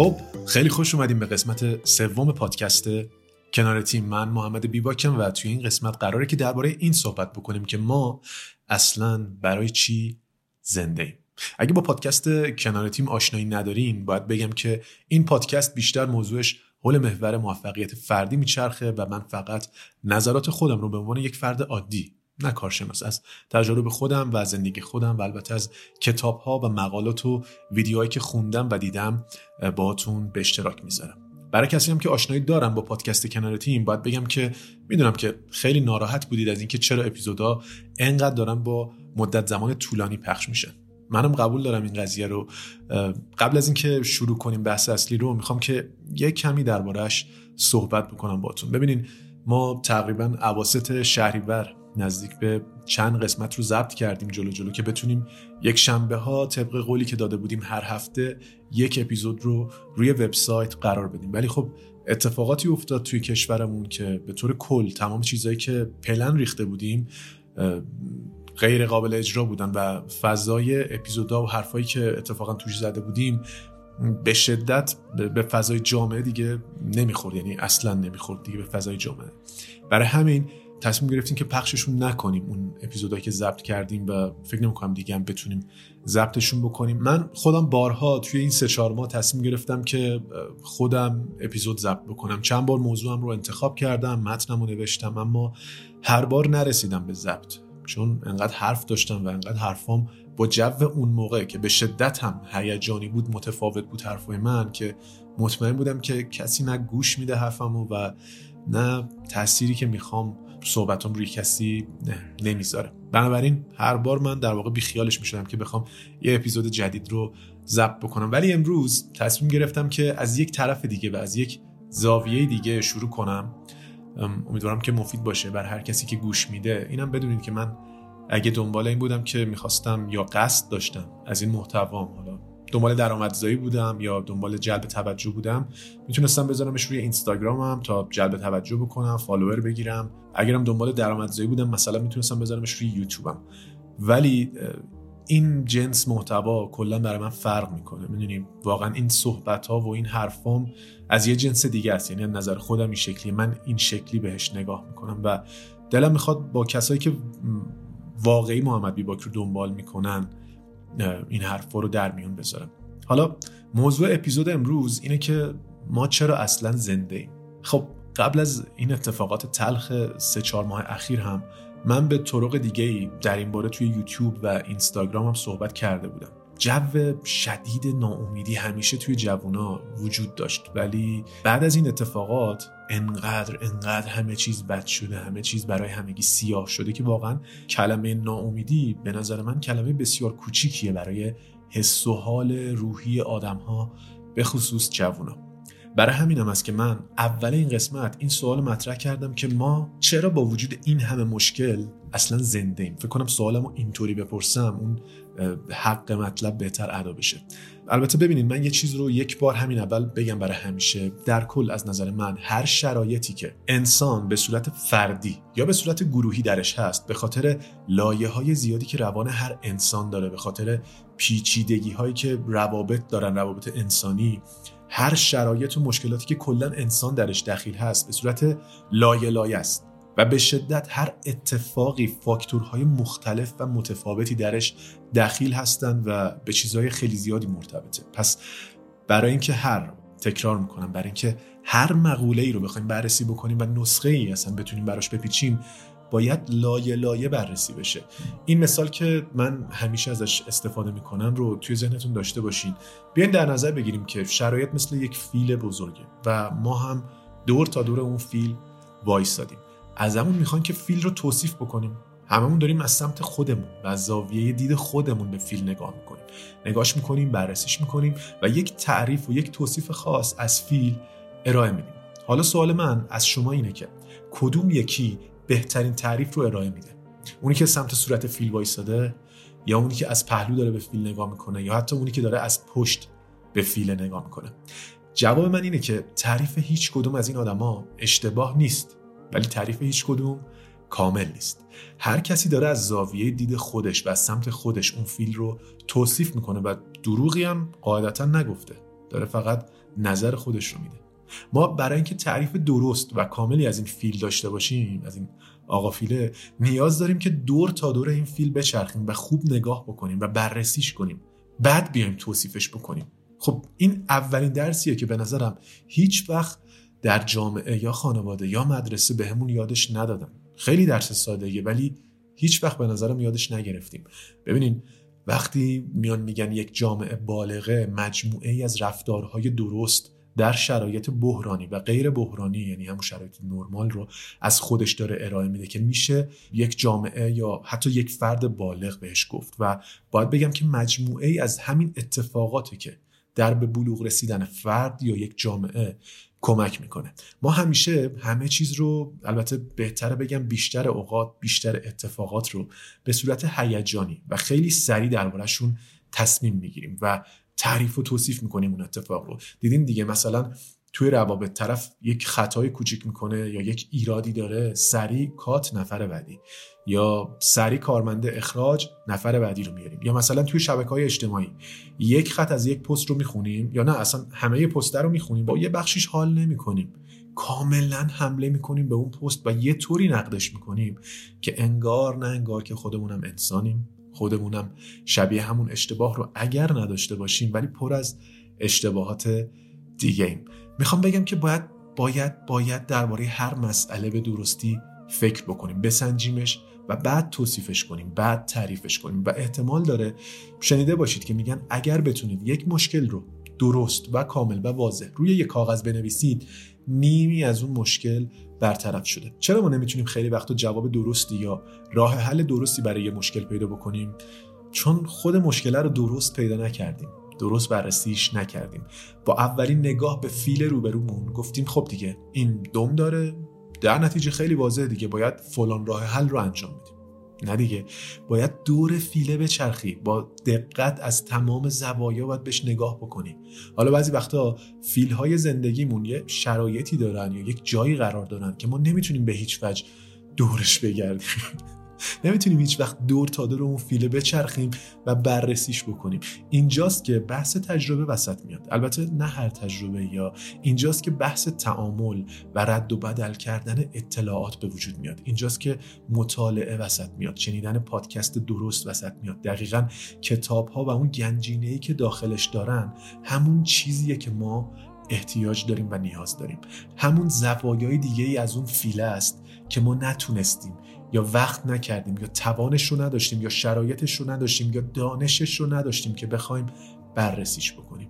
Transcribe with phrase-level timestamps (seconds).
[0.00, 0.16] خب
[0.46, 2.88] خیلی خوش اومدیم به قسمت سوم پادکست
[3.52, 7.64] کنار تیم من محمد بیباکم و توی این قسمت قراره که درباره این صحبت بکنیم
[7.64, 8.20] که ما
[8.68, 10.20] اصلا برای چی
[10.62, 11.18] زنده ایم.
[11.58, 16.98] اگه با پادکست کنار تیم آشنایی ندارین باید بگم که این پادکست بیشتر موضوعش حول
[16.98, 19.66] محور موفقیت فردی میچرخه و من فقط
[20.04, 24.80] نظرات خودم رو به عنوان یک فرد عادی نه کارشناس از تجارب خودم و زندگی
[24.80, 29.24] خودم و البته از کتاب ها و مقالات و ویدیوهایی که خوندم و دیدم
[29.76, 31.18] باهاتون به اشتراک می‌ذارم.
[31.52, 34.52] برای کسی هم که آشنایی دارم با پادکست کنار تیم باید بگم که
[34.88, 37.60] می‌دونم که خیلی ناراحت بودید از اینکه چرا اپیزودا
[37.98, 40.72] انقدر دارن با مدت زمان طولانی پخش میشه
[41.10, 42.46] منم قبول دارم این قضیه رو.
[43.38, 48.40] قبل از اینکه شروع کنیم بحث اصلی رو می‌خوام که یک کمی دربارهش صحبت بکنم
[48.40, 49.06] باتون ببینین
[49.46, 55.26] ما تقریبا عواست شهریور نزدیک به چند قسمت رو ضبط کردیم جلو جلو که بتونیم
[55.62, 58.38] یک شنبه ها طبق قولی که داده بودیم هر هفته
[58.72, 61.32] یک اپیزود رو روی وبسایت قرار بدیم.
[61.32, 61.70] ولی خب
[62.08, 67.08] اتفاقاتی افتاد توی کشورمون که به طور کل تمام چیزهایی که پلن ریخته بودیم
[68.58, 73.40] غیر قابل اجرا بودن و فضای اپیزودا و حرفایی که اتفاقا توش زده بودیم
[74.24, 74.94] به شدت
[75.34, 76.58] به فضای جامعه دیگه
[76.94, 77.34] نمی‌خورد.
[77.36, 79.32] یعنی اصلا نمی‌خورد دیگه به فضای جامعه.
[79.90, 80.48] برای همین
[80.80, 85.24] تصمیم گرفتیم که پخششون نکنیم اون اپیزودهایی که ضبط کردیم و فکر نمی‌کنم دیگه هم
[85.24, 85.60] بتونیم
[86.06, 86.96] ضبطشون بکنیم.
[86.96, 90.20] من خودم بارها توی این سه چهار ماه تصمیم گرفتم که
[90.62, 92.40] خودم اپیزود ضبط بکنم.
[92.42, 95.52] چند بار موضوعم رو انتخاب کردم متنم رو نوشتم اما
[96.02, 97.54] هر بار نرسیدم به ضبط.
[97.86, 102.40] چون انقدر حرف داشتم و انقدر حرفام با جو اون موقع که به شدت هم
[102.52, 104.96] هیجانی بود متفاوت بود حرفای من که
[105.38, 108.10] مطمئن بودم که کسی نه گوش میده حرفمو و
[108.68, 111.86] نه تأثیری که می‌خوام صحبتم روی کسی
[112.42, 112.92] نمی‌ذاره.
[113.12, 115.84] بنابراین هر بار من در واقع بیخیالش می‌شدم که بخوام
[116.22, 117.34] یه اپیزود جدید رو
[117.66, 118.30] ضبط بکنم.
[118.30, 123.10] ولی امروز تصمیم گرفتم که از یک طرف دیگه و از یک زاویه دیگه شروع
[123.10, 123.54] کنم.
[124.48, 126.86] امیدوارم که مفید باشه بر هر کسی که گوش میده.
[126.90, 127.76] اینم بدونید که من
[128.30, 132.38] اگه دنبال این بودم که می‌خواستم یا قصد داشتم از این محتوام حالا
[132.72, 135.68] دنبال درآمدزایی بودم یا دنبال جلب توجه بودم
[136.08, 140.10] می‌تونستم بذارمش روی اینستاگرامم تا جلب توجه بکنم فالوور بگیرم.
[140.34, 143.38] اگرم دنبال درآمدزایی بودم مثلا می‌تونستم بذارمش روی یوتیوبم.
[143.98, 144.52] ولی
[145.26, 148.06] این جنس محتوا کلا برای من فرق می‌کنه.
[148.10, 150.70] می‌دونیم واقعا این صحبت ها و این حرفام
[151.08, 152.10] از یه جنس دیگه است.
[152.10, 155.42] یعنی نظر خودم این شکلی من این شکلی بهش نگاه می‌کنم و
[155.90, 157.12] دلم می‌خواد با کسایی که
[158.24, 160.26] واقعی محمد بیباک رو دنبال می‌کنن
[161.28, 162.70] این حرفا رو در میون بذارم.
[163.06, 163.36] حالا
[163.74, 165.54] موضوع اپیزود امروز اینه که
[165.90, 167.30] ما چرا اصلا زنده ایم؟
[167.62, 167.86] خب
[168.16, 171.42] قبل از این اتفاقات تلخ سه چهار ماه اخیر هم
[171.84, 176.08] من به طرق دیگه ای در این باره توی یوتیوب و اینستاگرام هم صحبت کرده
[176.08, 176.28] بودم.
[176.58, 184.08] جو شدید ناامیدی همیشه توی جوونا وجود داشت ولی بعد از این اتفاقات انقدر انقدر
[184.08, 189.12] همه چیز بد شده همه چیز برای همگی سیاه شده که واقعا کلمه ناامیدی به
[189.12, 191.34] نظر من کلمه بسیار کوچیکیه برای
[191.68, 193.92] حس و حال روحی آدم ها
[194.34, 195.36] به خصوص جوونا.
[195.96, 200.30] برای همینم است که من اول این قسمت این سوال مطرح کردم که ما چرا
[200.30, 205.00] با وجود این همه مشکل اصلا زنده ایم؟ فکر کنم سوالمو اینطوری بپرسم اون
[205.70, 207.40] حق مطلب بهتر ادا بشه.
[207.88, 211.12] البته ببینید من یه چیز رو یک بار همین اول بگم برای همیشه.
[211.24, 216.02] در کل از نظر من هر شرایطی که انسان به صورت فردی یا به صورت
[216.02, 217.56] گروهی درش هست به خاطر
[217.88, 220.80] لایه های زیادی که روان هر انسان داره به خاطر
[221.16, 224.42] پیچیدگی هایی که روابط دارن روابط انسانی
[224.88, 228.58] هر شرایط و مشکلاتی که کلا انسان درش دخیل هست به صورت
[228.92, 229.89] لایه لایه است.
[230.16, 234.74] و به شدت هر اتفاقی فاکتورهای مختلف و متفاوتی درش
[235.14, 238.02] دخیل هستند و به چیزهای خیلی زیادی مرتبطه.
[238.12, 238.36] پس
[239.08, 243.64] برای اینکه هر تکرار می‌کنم برای اینکه هر مقوله ای رو بخوایم بررسی بکنیم و
[243.64, 245.60] نسخه ای اصلا بتونیم براش بپیچیم
[246.10, 248.00] باید لایه لایه بررسی بشه.
[248.46, 252.74] این مثال که من همیشه ازش استفاده می‌کنم رو توی ذهنتون داشته باشین.
[253.14, 257.04] بیاین در نظر بگیریم که شرایط مثل یک فیل بزرگه و ما هم
[257.46, 258.56] دور تا دور اون فیل
[259.04, 259.58] وایستادیم
[260.00, 261.96] ازمون می‌خوان که فیل رو توصیف بکنیم.
[262.26, 266.22] هممون داریم از سمت خودمون و از زاویه دید خودمون به فیل نگاه می‌کنیم.
[266.66, 270.96] نگاش می‌کنیم بررسیش می‌کنیم و یک تعریف و یک توصیف خاص از فیل
[271.44, 271.92] ارائه میدیم.
[272.26, 273.88] حالا سوال من از شما اینه که
[274.30, 276.88] کدوم یکی بهترین تعریف رو ارائه میده؟
[277.40, 279.14] اونی که سمت صورت فیل وایساده
[279.66, 282.38] یا اونی که از پهلو داره به فیل نگاه می‌کنه یا حتی اونی که داره
[282.38, 283.08] از پشت
[283.52, 284.52] به فیل نگاه می‌کنه؟
[285.14, 288.96] جواب من اینه که تعریف هیچ کدوم از این آدما اشتباه نیست.
[289.32, 290.40] ولی تعریف هیچ کدوم
[290.90, 291.64] کامل نیست.
[291.98, 296.34] هر کسی داره از زاویه دید خودش و از سمت خودش اون فیل رو توصیف
[296.34, 298.74] می‌کنه و دروغی هم قاعدتا نگفته.
[299.10, 301.00] داره فقط نظر خودش رو میده.
[301.52, 305.28] ما برای اینکه تعریف درست و کاملی از این فیل داشته باشیم از این
[305.66, 310.20] آقا فیله نیاز داریم که دور تا دور این فیل بچرخیم و خوب نگاه بکنیم
[310.20, 311.20] و بررسیش کنیم.
[311.60, 313.04] بعد بیایم توصیفش بکنیم.
[313.38, 316.58] خب این اولین درسیه که به نظرم هیچ وقت
[317.02, 320.28] در جامعه یا خانواده یا مدرسه بهمون به یادش ندادن.
[320.56, 321.94] خیلی درس ساده ولی
[322.36, 324.04] هیچ وقت به نظرم یادش نگرفتیم.
[324.46, 324.82] ببینین
[325.26, 331.78] وقتی میان میگن یک جامعه بالغه مجموعه ای از رفتارهای درست در شرایط بحرانی و
[331.78, 334.08] غیر بحرانی یعنی همون شرایط نرمال رو
[334.40, 339.26] از خودش داره ارائه میده که میشه یک جامعه یا حتی یک فرد بالغ بهش
[339.30, 339.54] گفت.
[339.58, 342.96] و باید بگم که مجموعه ای از همین اتفاقاتی که
[343.34, 345.96] در به بلوغ رسیدن فرد یا یک جامعه
[346.42, 347.14] کمک می‌کنه.
[347.42, 352.68] ما همیشه همه چیز رو البته بهتره بگم بیشتر اوقات بیشتر اتفاقات رو
[353.04, 355.78] به صورت هیجانی و خیلی سریع دربارهشون
[356.12, 357.24] تصمیم می‌گیریم و
[357.56, 359.38] تعریف و توصیف می‌کنیم اون اتفاق رو.
[359.60, 360.52] دیدین دیگه مثلا
[360.92, 366.40] توی روابط طرف یک خطای کوچیک می‌کنه یا یک ایرادی داره سریع کات نفر بعدی.
[366.86, 370.00] یا سریع کارمنده اخراج نفر بعدی رو میاریم.
[370.02, 371.50] یا مثلا توی شبکه های اجتماعی
[371.98, 375.44] یک خط از یک پست رو می‌خونیم یا نه اصلا همه پست رو می‌خونیم.
[375.44, 376.92] با یه بخشیش حال نمی‌کنیم.
[377.34, 380.98] کاملا حمله می‌کنیم به اون پست و یه طوری نقدش می‌کنیم
[381.40, 383.88] که انگار نه انگار که خودمونم انسانیم.
[384.12, 384.70] خودمونم
[385.04, 388.18] شبیه همون اشتباه رو اگر نداشته باشیم ولی پر از
[388.60, 389.46] اشتباهات
[389.98, 390.44] دیگه ایم
[390.78, 391.62] می‌خوام بگم که باید
[391.96, 394.78] باید باید درباره هر مسئله به درستی
[395.10, 399.24] فکر بکنیم بسنجیمش و بعد توصیفش کنیم بعد تعریفش کنیم.
[399.24, 400.14] و احتمال داره
[400.60, 403.24] شنیده باشید که میگن اگر بتونید یک مشکل رو
[403.58, 406.46] درست و کامل و واضح روی یک کاغذ بنویسید
[406.88, 408.26] نیمی از اون مشکل
[408.60, 409.32] برطرف شده.
[409.38, 411.62] چرا ما نمی‌تونیم خیلی وقتا جواب درستی یا
[411.92, 414.14] راه حل درستی برای یه مشکل پیدا بکنیم؟
[414.70, 417.08] چون خود مشکل رو درست پیدا نکردیم.
[417.38, 418.82] درست بررسیش نکردیم.
[419.24, 423.34] با اولین نگاه به فیل روبرومون گفتیم خب دیگه این دم داره
[423.80, 426.94] در نتیجه خیلی واضحه دیگه باید فلان راه حل رو انجام بدیم.
[427.42, 427.84] نه دیگه.
[428.28, 429.94] باید دور فیله بچرخی.
[429.94, 433.36] با دقت از تمام زوایا باید بهش نگاه بکنیم
[433.76, 438.66] حالا بعضی وقتا فیل های زندگیمون یه شرایطی دارن یا یک جایی قرار دارن که
[438.66, 439.84] ما نمی‌تونیم به هیچ وجه
[440.36, 441.28] دورش بگردیم.
[442.24, 444.70] نمی‌تونیم هیچ وقت دور تا دور اون فیله بچرخیم
[445.06, 446.20] و بررسیش بکنیم.
[446.50, 448.68] اینجاست که بحث تجربه وسط میاد.
[448.70, 450.32] البته نه هر تجربه یا.
[450.62, 452.24] اینجاست که بحث تعامل
[452.54, 455.20] و رد و بدل کردن اطلاعات به وجود میاد.
[455.24, 457.36] اینجاست که مطالعه وسط میاد.
[457.36, 459.42] شنیدن پادکست درست وسط میاد.
[459.42, 459.88] دقیقا
[460.22, 462.94] کتاب ها و اون گنجینه ای که داخلش دارن
[463.24, 464.72] همون چیزیه که ما
[465.10, 466.58] احتیاج داریم و نیاز داریم.
[466.96, 470.72] همون زوایای دیگه ای از اون فیله است که ما نتونستیم
[471.12, 476.14] یا وقت نکردیم یا توانش رو نداشتیم یا شرایطش رو نداشتیم یا دانشش رو نداشتیم
[476.14, 476.66] که بخوایم
[477.14, 478.08] بررسیش بکنیم.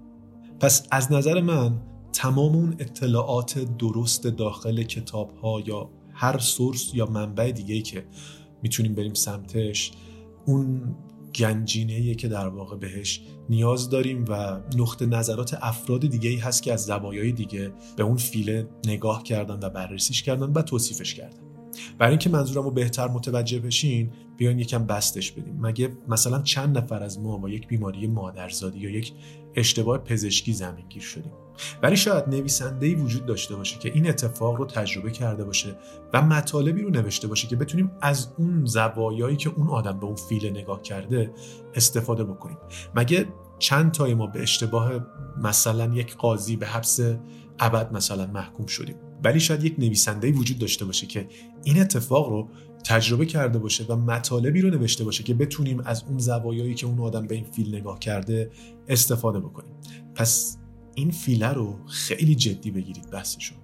[0.61, 1.81] پس از نظر من
[2.13, 8.07] تمام اون اطلاعات درست داخل کتاب ها یا هر سورس یا منبع دیگه که
[8.63, 9.93] می‌تونیم بریم سمتش
[10.47, 10.95] اون
[11.35, 16.73] گنجینه که در واقع بهش نیاز داریم و نقطه نظرات افراد دیگه ای هست که
[16.73, 21.50] از زوایای دیگه به اون فیله نگاه کردن و بررسیش کردن و توصیفش کردن.
[21.99, 25.59] برای اینکه منظورم رو بهتر متوجه بشین بیاین یکم بستش بدیم.
[25.61, 29.13] مگه مثلا چند نفر از ما با یک بیماری مادرزادی یا یک
[29.55, 31.33] اشتباه پزشکی زمینگیر شدیم؟
[31.83, 35.77] ولی شاید نویسنده ای وجود داشته باشه که این اتفاق رو تجربه کرده باشه
[36.13, 40.15] و مطالبی رو نوشته باشه که بتونیم از اون زوایایی که اون آدم به اون
[40.15, 41.31] فیل نگاه کرده
[41.75, 42.57] استفاده بکنیم.
[42.95, 43.27] مگه
[43.59, 44.93] چند تای ما به اشتباه
[45.43, 47.01] مثلا یک قاضی به حبس
[47.59, 51.29] ابد مثلا محکوم شدیم؟ ولی شاید یک نویسنده وجود داشته باشه که
[51.65, 52.49] این اتفاق رو
[52.85, 56.99] تجربه کرده باشه و مطالبی رو نوشته باشه که بتونیم از اون زوایایی که اون
[56.99, 58.51] آدم به این فیل نگاه کرده
[58.89, 59.73] استفاده بکنیم.
[60.15, 60.57] پس
[60.95, 63.59] این فیله رو خیلی جدی بگیرید بحثشون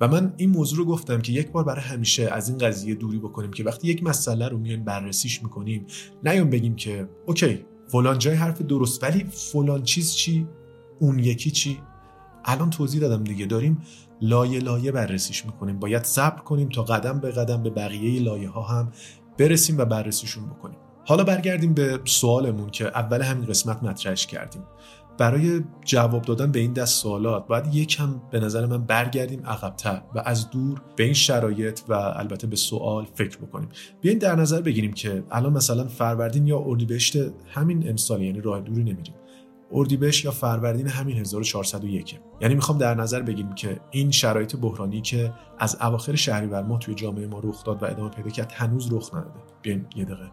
[0.00, 3.18] و من این موضوع رو گفتم که یک بار برای همیشه از این قضیه دوری
[3.18, 5.86] بکنیم که وقتی یک مسئله رو میایم بررسیش می‌کنیم
[6.24, 10.46] نیام بگیم که اوکی فلان جای حرف درست ولی فلان چیز چی؟
[10.98, 11.80] اون یکی چی؟
[12.48, 13.46] الان توضیح دادم دیگه.
[13.46, 13.82] داریم
[14.20, 15.78] لایه لایه بررسیش می‌کنیم.
[15.78, 18.92] باید صبر کنیم تا قدم به قدم به بقیه لایه ها هم
[19.38, 20.78] برسیم و بررسیشون بکنیم.
[21.06, 24.62] حالا برگردیم به سوالمون که اول همین قسمت مطرحش کردیم.
[25.18, 30.22] برای جواب دادن به این دست سوالات باید یکم به نظر من برگردیم عقبتر و
[30.24, 33.68] از دور به این شرایط و البته به سوال فکر بکنیم.
[34.00, 37.16] بیاین در نظر بگیریم که الان مثلا فروردین یا اردیبهشت
[37.48, 39.14] همین امسال یعنی راه دوری نمیریم.
[39.72, 45.32] اردیبهشت یا فروردین همین 1401 یعنی می‌خوام در نظر بگیریم که این شرایط بحرانی که
[45.58, 49.14] از اواخر شهریور ما توی جامعه ما رخ داد و ادامه پیدا کرد هنوز رخ
[49.14, 49.40] نداده.
[49.62, 50.30] بیاین یه دقیقه.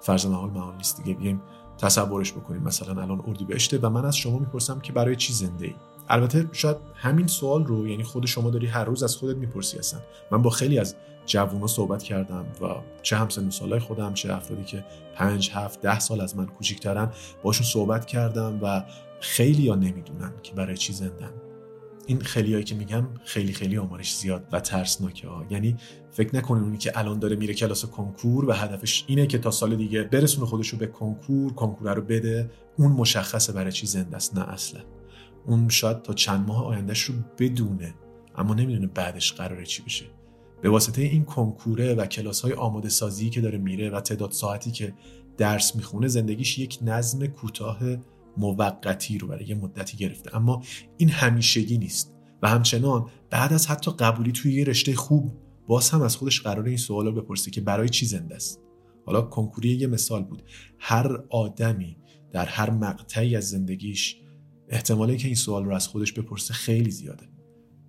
[0.00, 1.18] فرض محال محال نیست دیگه.
[1.18, 1.42] بیایم
[1.78, 2.62] تصورش بکنیم.
[2.62, 5.74] مثلا الان اردیبهشته و من از شما می‌پرسم که برای چی زنده ای
[6.08, 10.00] البته شاید همین سوال رو یعنی خود شما داری هر روز از خودت می‌پرسی هستن
[10.30, 10.96] من با خیلی از
[11.26, 12.66] جوونا صحبت کردم و
[13.02, 14.84] چه همسن سالای خودم چه افرادی که
[15.14, 17.12] پنج هفت ده سال از من کوچیکترن
[17.42, 18.84] باشون صحبت کردم و
[19.20, 21.30] خیلی ها نمی‌دونن که برای چی زندن.
[22.06, 25.44] این خیلیایی که میگم خیلی خیلی آمارش زیاد و ترسناکه ها.
[25.50, 25.76] یعنی
[26.10, 29.76] فکر نکنین اونی که الان داره میره کلاس کنکور و هدفش اینه که تا سال
[29.76, 34.38] دیگه برسونه خودش رو به کنکور کنکور رو بده اون مشخصه برای چی زنده است
[34.38, 34.80] نه اصلا
[35.46, 37.94] اون شاید تا چند ماه آیندهش رو بدونه
[38.34, 40.04] اما نمی‌دونه بعدش قراره چی بشه.
[40.62, 44.70] به واسطه این کنکوره و کلاس های آماده سازی که داره میره و تعداد ساعتی
[44.70, 44.94] که
[45.36, 47.78] درس می‌خونه زندگیش یک نظم کوتاه
[48.36, 50.36] موقتی رو برای یه مدتی گرفته.
[50.36, 50.62] اما
[50.96, 52.14] این همیشگی نیست.
[52.42, 55.32] و همچنان بعد از حتی قبولی توی یه رشته خوب
[55.66, 58.60] باز هم از خودش قرار این سوال رو بپرسه که برای چی زنده است؟
[59.06, 60.42] حالا کنکوری یه مثال بود.
[60.78, 61.96] هر آدمی
[62.32, 64.16] در هر مقطعی از زندگیش
[64.68, 67.28] احتمالی که این سوال رو از خودش بپرسه خیلی زیاده.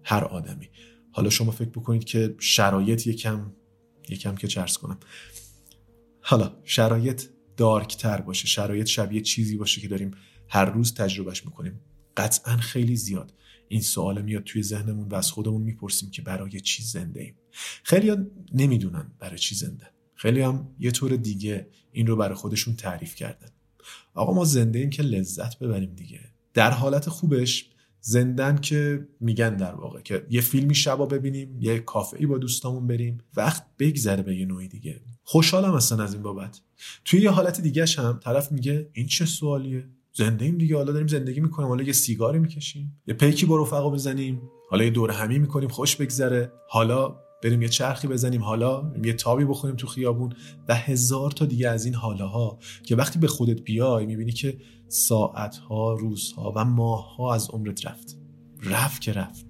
[0.03, 0.69] هر آدمی.
[1.11, 3.51] حالا شما فکر بکنید که شرایط یکم
[4.09, 4.99] یکم که چرس کنم.
[6.21, 7.23] حالا شرایط
[7.57, 10.11] دارکتر باشه شرایط شبیه چیزی باشه که داریم
[10.47, 11.79] هر روز تجربهش می‌کنیم.
[12.17, 13.33] قطعا خیلی زیاد.
[13.67, 17.35] این سوال میاد توی ذهنمون و از خودمون می‌پرسیم که برای چی زنده ایم.
[17.83, 18.11] خیلی
[18.53, 19.87] نمی‌دونن برای چی زنده.
[20.15, 23.49] خیلی هم یه طور دیگه این رو برای خودشون تعریف کردن.
[24.13, 26.19] آقا ما زنده ایم که لذت ببریم دیگه.
[26.59, 27.69] در حالت خوبش
[28.01, 33.17] زندن که میگن در واقع که یه فیلمی شبا ببینیم یه کافه با دوستامون بریم
[33.35, 35.01] وقت بگذره به یه نوعی دیگه.
[35.23, 36.61] خوشحالم اصلا از این بابت.
[37.05, 41.07] توی یه حالت دیگه هم طرف میگه این چه سوالیه؟ زنده ایم دیگه حالا داریم
[41.07, 45.39] زندگی می‌کنیم حالا یه سیگاری می‌کشیم یه پیکی با رفقا بزنیم حالا یه دور همی
[45.39, 46.51] می‌کنیم خوش بگذره.
[46.69, 50.33] حالا بریم یه چرخی بزنیم حالا یه تابی بخوریم تو خیابون
[50.67, 55.93] و هزار تا دیگه از این حالاها که وقتی به خودت بیای می‌بینی که ساعتها
[55.93, 58.17] روزها و ماهها از عمرت رفت.
[58.63, 59.45] رفت که رفت.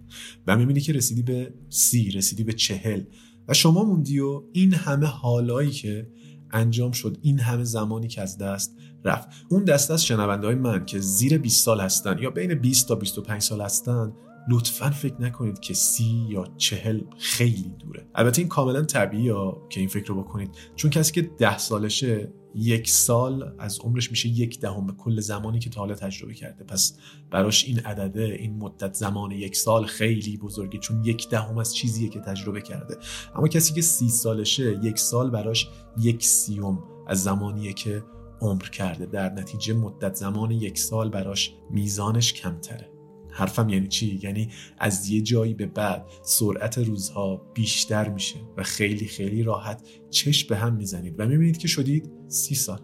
[0.48, 3.04] و می‌بینی که رسیدی به سی رسیدی به چهل.
[3.48, 6.10] و شما موندی و این همه حالایی که
[6.52, 9.30] انجام شد این همه زمانی که از دست رفت.
[9.50, 12.96] اون دست از شنونده های من که زیر 20 سال هستن یا بین 20 تا
[12.96, 14.14] 25 سال هستن
[14.50, 18.08] لطفا فکر نکنید که سی یا چهل خیلی دوره.
[18.16, 19.34] البته این کاملا طبیعیه
[19.70, 20.50] که این فکر رو بکنید.
[20.76, 25.70] چون کسی که ده سالشه یک سال از عمرش میشه یک دهم کل زمانی که
[25.70, 26.64] تا حالا تجربه کرده.
[26.64, 26.98] پس
[27.32, 32.10] براش این عدده این مدت زمان یک سال خیلی بزرگی چون یک دهم از چیزیه
[32.10, 32.98] که تجربه کرده.
[33.36, 38.04] اما کسی که سی سالشه یک سال براش یک سیوم از زمانیه که
[38.42, 39.06] عمر کرده.
[39.06, 42.99] در نتیجه مدت زمان یک سال براش میزانش کمتره.
[43.32, 49.06] حرفم یعنی چی؟ یعنی از یه جایی به بعد سرعت روزها بیشتر میشه و خیلی
[49.06, 51.16] خیلی راحت چشم به هم می‌زنید.
[51.20, 52.80] و می‌بینید که شدید سی سال.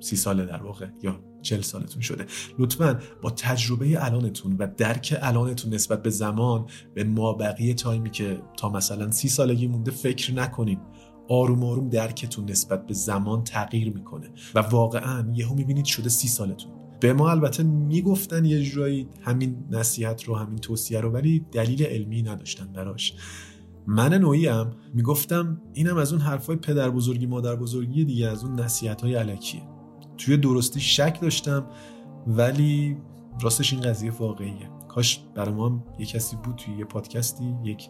[0.00, 2.26] سی ساله در واقع یا چل سالتون شده.
[2.58, 8.42] لطفا با تجربه الانتون و درک الانتون نسبت به زمان به ما بقیه تایمی که
[8.56, 10.78] تا مثلا سی سالگی مونده فکر نکنید.
[11.28, 14.30] آروم آروم درکتون نسبت به زمان تغییر می‌کنه.
[14.54, 16.72] و واقعا یهو می‌بینید شده سی سالتون.
[17.00, 22.22] به ما البته می‌گفتن یه جورایی همین نصیحت رو همین توصیه رو ولی دلیل علمی
[22.22, 23.14] نداشتن براش.
[23.86, 28.60] من نوعی هم می‌گفتم اینم از اون حرفای پدر بزرگی مادر بزرگی دیگه از اون
[28.60, 29.62] نصیحت های علکیه
[30.18, 31.66] توی درستی شک داشتم
[32.26, 32.96] ولی
[33.40, 34.70] راستش این قضیه واقعیه.
[34.88, 37.88] کاش برای ما هم یه کسی بود توی یه پادکستی یک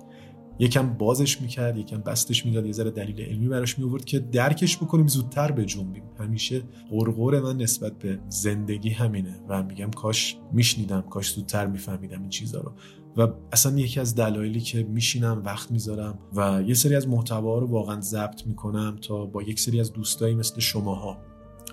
[0.58, 5.06] یکم بازش می‌کرد یکم بستش می‌داد یه ذره دلیل علمی براش میورد که درکش بکنیم
[5.06, 11.32] زودتر به جنبیم همیشه غرغور من نسبت به زندگی همینه و میگم کاش میشنیدم کاش
[11.32, 12.72] زودتر میفهمیدم این چیزا رو.
[13.16, 17.66] و اصلا یکی از دلایلی که میشینم وقت می‌ذارم و یه سری از محتوا رو
[17.66, 21.18] واقعا ضبط می‌کنم تا با یک سری از دوستایی مثل شماها.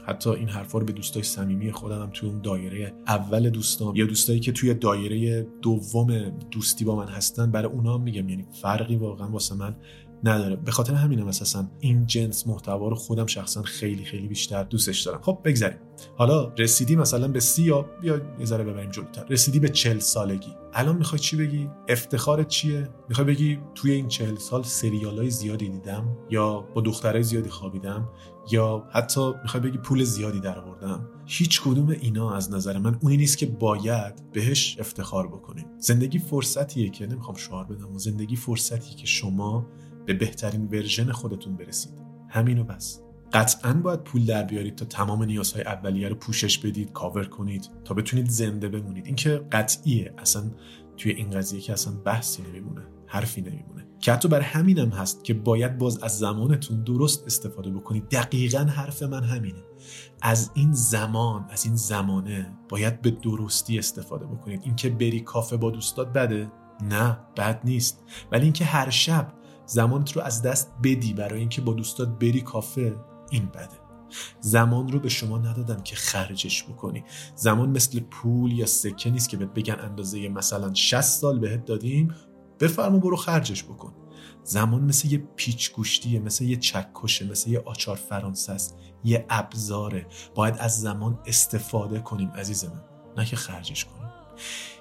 [0.06, 4.40] حتی این حرفا رو به دوستای صمیمی خودم توی اون دایره اول دوستام یا دوستایی
[4.40, 8.30] که توی دایره دوم دوستی با من هستن برای اونا هم میگم.
[8.30, 9.76] یعنی فرقی واقعا واسه من
[10.24, 10.56] نداره.
[10.56, 15.22] به خاطر همینم اساسا این جنس محتوا رو خودم شخصا خیلی خیلی بیشتر دوستش دارم.
[15.22, 15.78] خب بگذریم.
[16.18, 19.26] حالا رسیدی مثلا به سی یا بیا یه ذره ببریم جلوتر.
[19.30, 20.56] رسیدی به چل سالگی.
[20.74, 25.70] الان می‌خوای چی بگی؟ افتخارت چیه؟ می‌خوای بگی توی این چل سال سریال های زیادی
[25.70, 28.10] دیدم یا با دخترای زیادی خوابیدم؟
[28.52, 33.18] یا حتی می‌خوای بگی پول زیادی در آوردم؟ هیچ کدوم اینا از نظر من اونی
[33.18, 35.66] نیست که باید بهش افتخار بکنیم.
[35.78, 39.68] زندگی فرصتیه که نمی‌خوام شعار بدم و زندگی فرصتیه که شما
[40.06, 41.94] به بهترین ورژن خودتون برسید.
[42.30, 43.00] همینو بس.
[43.34, 47.94] قطعا باید پول در بیارید تا تمام نیازهای اولیه رو پوشش بدید کاور کنید تا
[47.94, 49.06] بتونید زنده بمونید.
[49.06, 50.14] این که قطعیه.
[50.18, 50.52] اصلا
[50.98, 52.82] توی این قضیه که اصلا بحثی نمیمونه.
[53.14, 53.88] حرفی نمیمونه.
[54.00, 58.10] که حتی برای همینم هست که باید باز از زمانتون درست استفاده بکنید.
[58.10, 59.64] دقیقا حرف من همینه.
[60.22, 64.62] از این زمان از این زمانه باید به درستی استفاده بکنید.
[64.64, 66.52] اینکه بری کافه با دوستات بده
[66.90, 68.04] نه بد نیست.
[68.32, 69.34] ولی اینکه هر شب
[69.66, 72.96] زمانت رو از دست بدی برای اینکه با دوستات بری کافه
[73.32, 73.84] این بده.
[74.40, 77.04] زمان رو به شما ندادن که خرجش بکنی.
[77.36, 82.14] زمان مثل پول یا سکه نیست که بهت بگن اندازه مثلا 60 سال بهت دادیم.
[82.64, 83.94] بفرما برو خرجش بکن.
[84.44, 88.78] زمان مثل یه پیچ گوشتیه مثل یه چکشه مثل یه آچار فرانسه است.
[89.04, 90.08] یه ابزاره.
[90.36, 92.82] باید از زمان استفاده کنیم عزیز من.
[93.18, 94.10] نه که خرجش کنیم.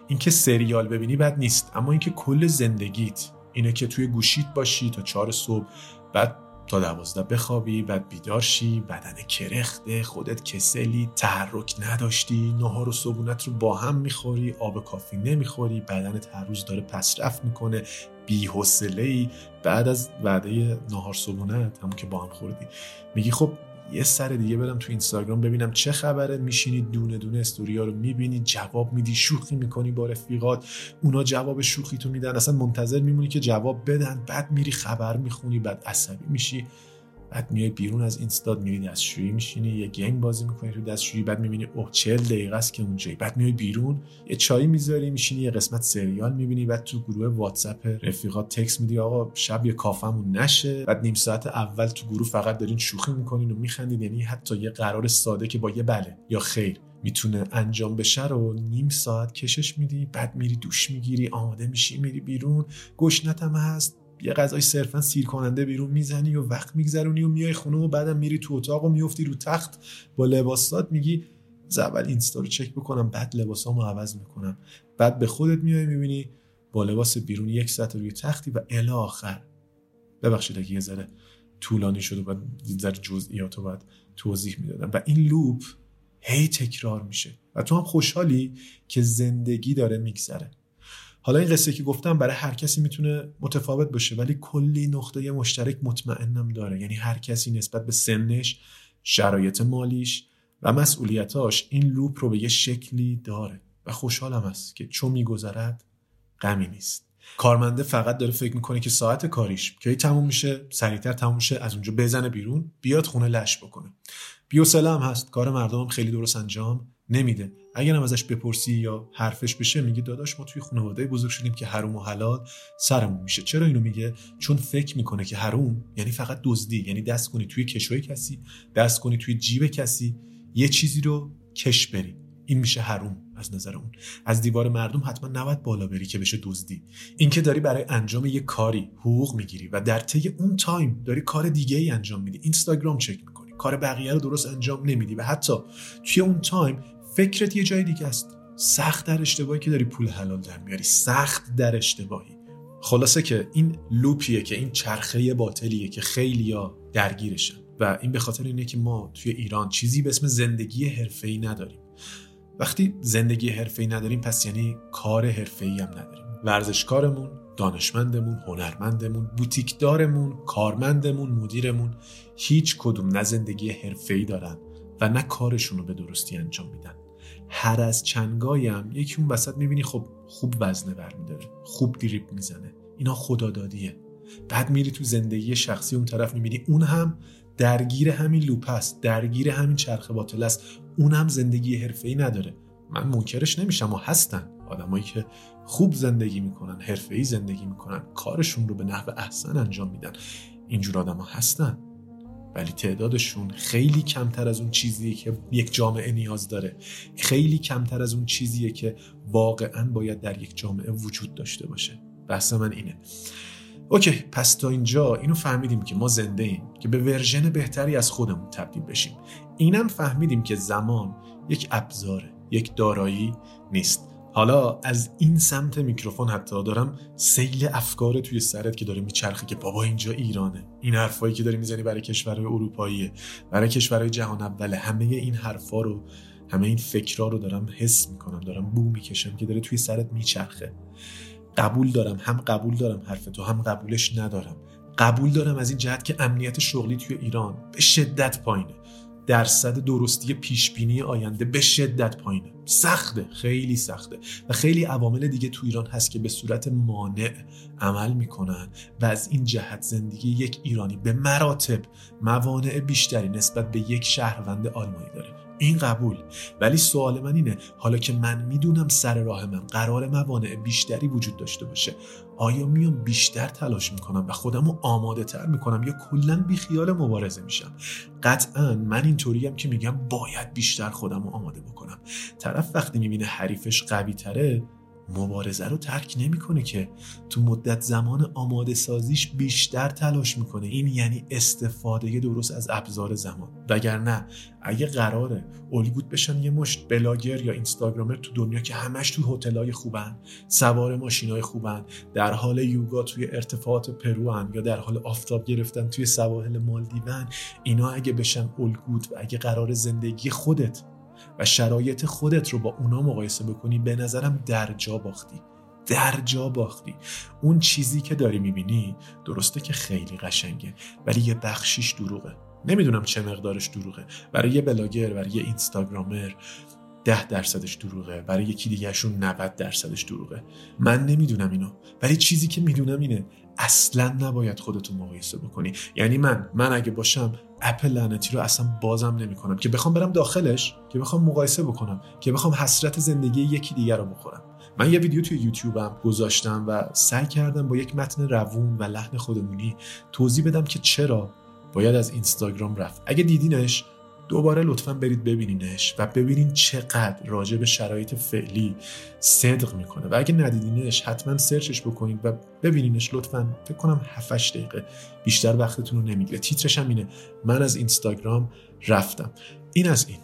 [0.09, 5.03] اینکه سریال ببینی بد نیست اما اینکه کل زندگیت اینه که توی گوشیت باشی تا
[5.03, 5.67] چهار صبح
[6.15, 12.93] بعد تا دوازده بخوابی بعد بیدار شی بدن کرخته خودت کسلی تحرک نداشتی نهار و
[12.93, 17.83] صبونت رو با هم می‌خوری آب کافی نمی‌خوری بدنت هر روز داره پسرفت می‌کنه
[18.27, 18.51] بی
[18.99, 19.31] ای
[19.63, 22.67] بعد از وعده نهار صبونت همون که با هم خوردی.
[23.15, 23.53] میگی خب
[23.93, 26.37] یه سر دیگه برم تو اینستاگرام ببینم چه خبره.
[26.37, 30.65] میشینی دونه دونه استوریا رو می‌بینی جواب میدی شوخی می‌کنی با رفیقات.
[31.03, 32.37] اونا جواب شوخی تو میدن.
[32.37, 34.23] اصلا منتظر میمونی که جواب بدن.
[34.27, 36.67] بعد میری خبر می‌خونی بعد عصبی میشی.
[37.33, 41.41] بعد میای بیرون از اینستاد میری دستشویی میشینی یه گیم بازی می‌کنی تو دستشویی بعد
[41.41, 43.17] می‌بینی اوه 40 دقیقه است که اونجایی.
[43.17, 47.87] بعد میای بیرون یه چایی می‌ذاری میشینی یه قسمت سریال می‌بینی بعد تو گروه واتساپ
[48.03, 50.85] رفیقات تکس میدی آقا شب یه کافمون نشه.
[50.85, 54.71] بعد نیم ساعت اول تو گروه فقط دارین شوخی می‌کنین و میخندید یعنی حتی یه
[54.71, 59.79] قرار ساده که با یه بله یا خیر می‌تونه انجام بشه رو نیم ساعت کشش
[59.79, 62.65] میدی بعد میری دوش می‌گیری آماده میشی میری بیرون.
[62.99, 64.02] گشنت هم هست.
[64.23, 68.17] یه غذای صرفا سیر کننده بیرون می‌زنی و وقت میگذرونی و میای خونه و بعدم
[68.17, 69.85] میری تو اتاق و میفتی رو تخت
[70.17, 71.25] با لباسات میگی
[71.79, 74.59] اول اینستا رو چک بکنم بعد لباسامو عوض می‌کنم.
[74.99, 76.31] بعد به خودت میای می‌بینی
[76.73, 79.43] با لباس بیرون یک ساعت روی تختی و الی آخر.
[80.23, 81.09] ببخشید اگه یه ذره
[81.61, 82.39] طولانی شد و بعد
[82.81, 83.81] ذره جزئیات رو باید
[84.17, 84.91] توضیح می‌دادم.
[84.95, 85.63] و این لوپ
[86.21, 87.31] هی تکرار میشه.
[87.55, 88.55] و تو هم خوشحالی
[88.89, 90.51] که زندگی داره میگذره.
[91.25, 95.79] حالا این قصه که گفتم برای هر کسی می‌تونه متفاوت باشه ولی کلی نقطه مشترک
[95.83, 96.81] مطمئنم داره.
[96.81, 98.61] یعنی هر کسی نسبت به سنش
[99.03, 100.27] شرایط مالیش
[100.63, 105.85] و مسئولیتاش این لوپ رو به یه شکلی داره و خوشحالم است که چون میگذرد
[106.41, 107.07] غمی نیست.
[107.37, 111.75] کارمنده فقط داره فکر می‌کنه که ساعت کاریش کی تموم میشه سریعتر تموم میشه از
[111.75, 113.93] اونجا بزنه بیرون بیاد خونه لش بکنه.
[114.49, 117.53] بیوسله هم هست کار مردم خیلی درست انجام نمیده.
[117.75, 121.67] اگر هم ازش بپرسی یا حرفش بشه میگه داداش ما توی خانواده بزرگ شدیم که
[121.67, 122.47] حروم و حلال
[122.79, 123.43] سرمون میشه.
[123.43, 127.65] چرا اینو میگه؟ چون فکر می‌کنه که حروم یعنی فقط دزدی یعنی دست کنی توی
[127.65, 128.41] کشوی کسی
[128.77, 130.17] دست کنی توی جیب کسی
[130.55, 132.17] یه چیزی رو کش بری.
[132.47, 133.93] این میشه حروم از نظر اون.
[134.27, 136.83] از دیوار مردم حتما نباید بالا بری که بشه دزدی.
[137.19, 141.49] اینکه داری برای انجام یه کاری حقوق می‌گیری و در طی اون تایم داری کار
[141.49, 142.39] دیگه ای انجام میدی.
[142.43, 143.53] اینستاگرام چک می‌کنی.
[143.59, 145.53] کار بقیه رو درست انجام نمیدی و حتی
[146.05, 146.85] توی اون تایم
[147.17, 148.37] فکرت یه جای دیگه است.
[148.57, 150.83] سخت در اشتباهی که داری پول حلال در میاری.
[150.83, 152.39] سخت در اشتباهی.
[152.83, 157.55] خلاصه که این لوپیه که این چرخه باطلیه که خیلیا درگیرشن.
[157.81, 161.79] و این به خاطر اینه که ما توی ایران چیزی به اسم زندگی حرفه‌ای نداریم.
[162.61, 166.25] وقتی زندگی حرفه‌ای نداریم پس یعنی کار حرفه‌ای هم نداریم.
[166.45, 171.95] ورزشکارمون دانشمندمون هنرمندمون بوتیکدارمون کارمندمون مدیرمون
[172.37, 174.59] هیچ کدوم نه زندگی حرفه‌ای دارن
[175.01, 176.95] و نه کارشون رو به درستی انجام میدن.
[177.55, 182.75] هر از چنگایی هم یکی اون وسط می‌بینی خب خوب وزنه برمیداره خوب دریپ می‌زنه.
[182.97, 183.97] اینا خدادادیه.
[184.49, 187.19] بعد میری تو زندگی شخصی اون طرف می‌بینی اون هم
[187.57, 190.63] درگیر همین لوپ است درگیر همین چرخ باطل است.
[190.99, 192.57] اون هم زندگی ای نداره.
[192.91, 194.51] من منکرش نمیشم و هستن.
[194.69, 195.27] آدمایی که
[195.65, 196.79] خوب زندگی می‌کنن
[197.11, 200.13] ای زندگی می‌کنن کارشون رو به نحو احسن انجام میدن.
[200.69, 201.79] اینجور آدما هستن.
[202.55, 206.77] ولی تعدادشون خیلی کمتر از اون چیزیه که یک جامعه نیاز داره.
[207.17, 208.97] خیلی کمتر از اون چیزیه که
[209.29, 212.01] واقعا باید در یک جامعه وجود داشته باشه.
[212.29, 212.97] بحث من اینه.
[213.89, 218.11] OK پس تا اینجا اینو فهمیدیم که ما زنده ایم که به version بهتری از
[218.11, 219.13] خودمون تبدیل بشیم.
[219.57, 221.17] اینم فهمیدیم که زمان
[221.49, 223.33] یک ابزاره یک دارایی
[223.73, 224.12] نیست.
[224.35, 229.55] حالا از این سمت میکروفون حتی دارم سیل افکار توی سرت که داره میچرخه که
[229.55, 230.65] بابا اینجا ایرانه.
[230.81, 233.13] این حرفایی که داری می‌زنی برای کشورهای اروپاییه
[233.51, 236.03] برای کشورهای جهان اوله همه این حرفا رو
[236.49, 240.73] همه این فکرها رو دارم حس می‌کنم دارم بو می‌کشم که داره توی سرت میچرخه.
[241.57, 244.57] قبول دارم هم قبول دارم حرف تو هم قبولش ندارم.
[244.99, 248.75] قبول دارم از این جهت که امنیت شغلی توی ایران به شدت پایینه.
[249.27, 252.53] درصد درستی پیشبینی آینده به شدت پایینه.
[252.65, 254.19] سخته خیلی سخته.
[254.49, 257.33] و خیلی عوامل دیگه تو ایران هست که به صورت مانع
[257.81, 258.69] عمل می‌کنن
[259.01, 261.81] و از این جهت زندگی یک ایرانی به مراتب
[262.23, 265.42] موانع بیشتری نسبت به یک شهروند آلمانی داره.
[265.63, 266.17] این قبول.
[266.61, 271.37] ولی سوال من اینه حالا که من می‌دونم سر راه من قرار موانع بیشتری وجود
[271.37, 271.95] داشته باشه
[272.37, 277.43] آیا میام بیشتر تلاش می‌کنم و خودم رو آماده تر می‌کنم یا کلا بیخیال مبارزه
[277.43, 277.73] میشم؟
[278.23, 281.99] قطعا من اینطوریم که میگم باید بیشتر خودم رو آماده بکنم.
[282.39, 284.63] طرف وقتی می‌بینه حریفش قوی تره
[285.09, 286.89] مبارزه رو ترک نمی‌کنه که
[287.31, 290.67] تو مدت زمان آماده سازیش بیشتر تلاش می‌کنه.
[290.67, 293.49] این یعنی استفاده درست از ابزار زمان.
[293.71, 294.27] وگرنه
[294.63, 299.73] اگه قراره الگوت بشن یه مشت بلاگر یا اینستاگرامر تو دنیا که همش تو هتلای
[299.73, 300.17] خوبن
[300.49, 301.85] سوار ماشینای خوبن
[302.15, 307.27] در حال یوگا توی ارتفاعات پروان یا در حال آفتاب گرفتن توی سواحل مالدیون
[307.63, 310.83] اینا اگه بشن الگوت و اگه قرار زندگی خودت
[311.39, 315.41] و شرایط خودت رو با اونا مقایسه بکنی به نظرم در جا باختی.
[315.87, 316.95] در جا باختی.
[317.43, 320.75] اون چیزی که داری می‌بینی درسته که خیلی قشنگه
[321.07, 322.37] ولی یه بخشیش دروغه.
[322.65, 324.07] نمی‌دونم چه مقدارش دروغه.
[324.33, 326.33] برای یه بلاگر برای یه اینستاگرامر
[327.05, 328.21] ده درصدش دروغه.
[328.23, 330.45] برای یکی دیگهشون 90 درصدش دروغه.
[330.79, 331.71] من نمی‌دونم اینو.
[332.03, 333.25] ولی چیزی که می‌دونم اینه
[333.59, 335.73] اصلا نباید خودتو مقایسه بکنی.
[335.97, 339.57] یعنی من من اگه باشم اپ لعنتی رو اصلا بازم نمی‌کنم.
[339.57, 344.05] که بخوام برم داخلش که بخوام مقایسه بکنم که بخوام حسرت زندگی یکی دیگر رو
[344.05, 344.43] بخورم.
[344.79, 349.17] من یه ویدیو توی یوتیوبم گذاشتم و سعی کردم با یک متن روون و لحن
[349.17, 349.77] خودمونی
[350.13, 351.31] توضیح بدم که چرا
[351.73, 353.03] باید از اینستاگرام رفت.
[353.07, 353.85] اگه دیدینش
[354.33, 358.77] دوباره لطفا برید ببینینش و ببینین چقدر راجع به شرایط فعلی
[359.21, 360.07] صدق می‌کنه.
[360.07, 363.57] و اگه ندیدینش حتما سرچش بکنید و ببینینش لطفا.
[363.65, 364.85] فکر کنم 7 دقیقه
[365.25, 366.39] بیشتر وقتتون رو نمی‌گیره.
[366.39, 367.09] تیترش هم اینه.
[367.45, 368.51] من از اینستاگرام
[368.89, 369.31] رفتم.
[369.73, 370.19] این از این.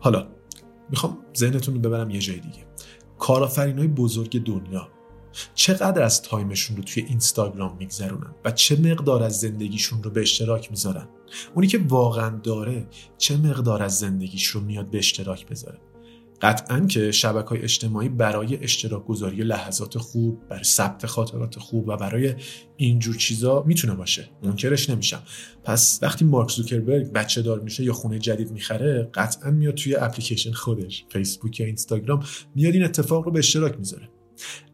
[0.00, 0.28] حالا
[0.90, 2.66] می‌خوام ذهنتون رو ببرم یه جای دیگه.
[3.18, 4.88] کارآفرین های بزرگ دنیا.
[5.54, 10.70] چقدر از تایمشون رو توی اینستاگرام میگذرونن و چه مقدار از زندگیشون رو به اشتراک
[10.70, 11.08] می‌ذارن؟
[11.54, 12.86] اونی که واقعا داره
[13.18, 15.78] چه مقدار از زندگیش رو میاد به اشتراک بذاره؟
[16.42, 21.96] قطعا که شبکه های اجتماعی برای اشتراک گذاری لحظات خوب برای ثبت خاطرات خوب و
[21.96, 22.34] برای
[22.76, 24.28] اینجور چیزا می‌تونه باشه.
[24.42, 25.22] منکرش نمیشم.
[25.64, 30.52] پس وقتی مارک زوکربرگ بچه دار میشه یا خونه جدید می‌خره قطعا میاد توی اپلیکیشن
[30.52, 34.08] خودش فیسبوک یا اینستاگرام میاد این اتفاق رو به اشتراک می‌ذاره.